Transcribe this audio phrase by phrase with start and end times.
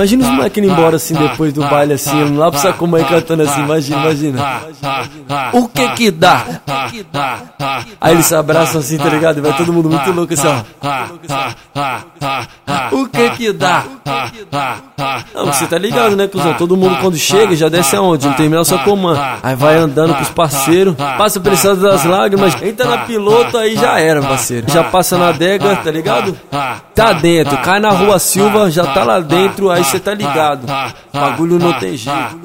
[0.00, 3.60] Imagina os moleques indo embora assim depois do baile assim, lá pro Sacomã cantando assim,
[3.60, 4.62] imagina, imagina.
[5.52, 6.42] O que que dá?
[8.00, 9.36] Aí eles se abraçam assim, tá ligado?
[9.36, 10.62] E vai todo mundo muito louco assim, ó.
[12.92, 13.84] O que que dá?
[15.34, 16.54] Não, você tá ligado, né, cuzão?
[16.54, 18.26] Todo mundo quando chega já desce aonde?
[18.26, 19.38] Não terminal Sacomã.
[19.42, 23.76] Aí vai andando com os parceiros, passa pelo estado das lágrimas, entra na piloto, aí
[23.76, 24.70] já era, parceiro.
[24.70, 26.34] Já passa na adega, tá ligado?
[26.94, 30.66] Tá dentro, cai na rua Silva, já tá lá dentro, aí cê tá ligado.
[31.12, 32.40] Bagulho não tem jeito.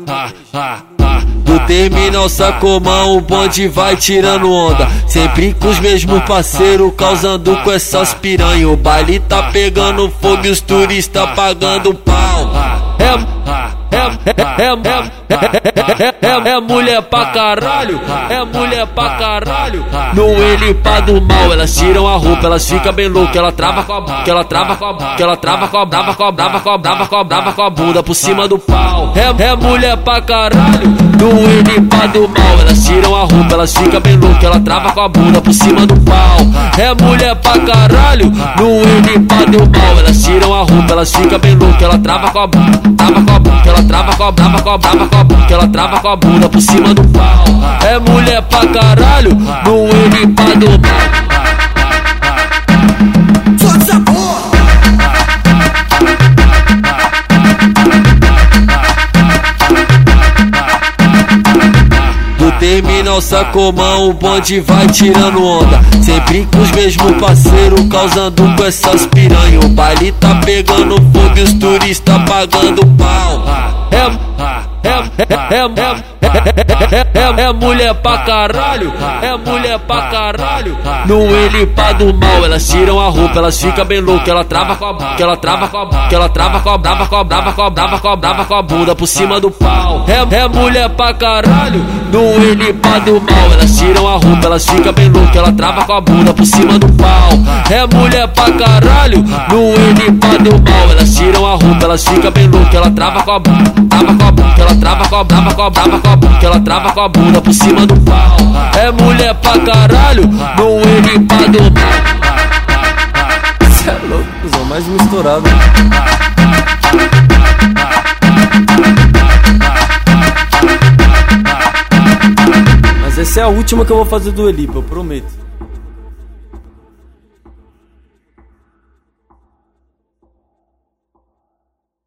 [1.45, 4.87] Do terminal Sacomão, o bonde vai tirando onda.
[5.07, 8.67] Sempre com os mesmos parceiros, causando com essas piranha.
[8.67, 12.51] O baile tá pegando fogo e os turistas pagando pau.
[12.99, 13.84] É,
[14.25, 19.85] é, é, é, é, é, mulher pra caralho, é mulher pra caralho.
[20.13, 23.35] No ele pra do mal, elas tiram a roupa, elas ficam bem loucas.
[23.35, 26.13] Ela trava com a que ela trava com a que ela trava com a brava
[26.13, 28.59] com a brava com a brava com a brava com a bunda por cima do
[28.59, 29.13] pau.
[29.15, 30.87] É, é mulher pra caralho,
[31.19, 34.43] no ele pra do mal, elas tiram a roupa, elas ficam bem loucas.
[34.43, 36.37] Ela trava com a bunda por cima do pau.
[36.77, 41.39] É mulher pra caralho, no ele pra do mal, elas tiram a roupa, elas ficam
[41.39, 41.81] bem loucas.
[41.81, 45.07] Ela trava com a trava com a ela trava com a brava com a brava
[45.07, 47.45] com a que ela trava com a bunda por cima do pau.
[47.87, 51.25] É mulher pra caralho, no ele pra do mal.
[62.65, 65.79] terminal Sacomão, o bonde vai tirando onda.
[66.01, 69.59] Sempre com os mesmos parceiros, causando com essas piranha.
[69.59, 73.84] O baile tá pegando fogo e os turistas pagando pau.
[74.83, 76.15] É, é, é, é, é.
[77.13, 80.77] É, é, mulher pra caralho, é mulher pra caralho.
[81.05, 84.27] No ele pra do mal, elas tiram a roupa, elas ficam bem loucas.
[84.27, 87.05] Ela trava com a, que ela trava com a, que ela trava com a brava,
[87.07, 89.49] com a brava, com a brava, com a brava, com a bunda por cima do
[89.51, 90.05] pau.
[90.07, 94.67] É, é mulher pra caralho, no ele pra do mal, elas tiram a roupa, elas
[94.67, 95.35] ficam bem loucas.
[95.35, 97.29] Ela trava com a bunda por cima do pau.
[97.71, 102.31] É mulher pra caralho, no ele pra do mal, elas tiram a roupa, elas ficam
[102.31, 102.75] bem loucas.
[102.75, 105.69] Ela trava com a, trava com a, que ela trava com a brava, com a
[105.69, 108.37] brava, com a que ela trava com a bunda por cima do pau.
[108.77, 112.15] É mulher pra caralho, não ele pra do mal.
[113.71, 115.49] Cê é louco, cuzão, mais misturado.
[123.01, 125.44] Mas essa é a última que eu vou fazer do Elipa, eu prometo.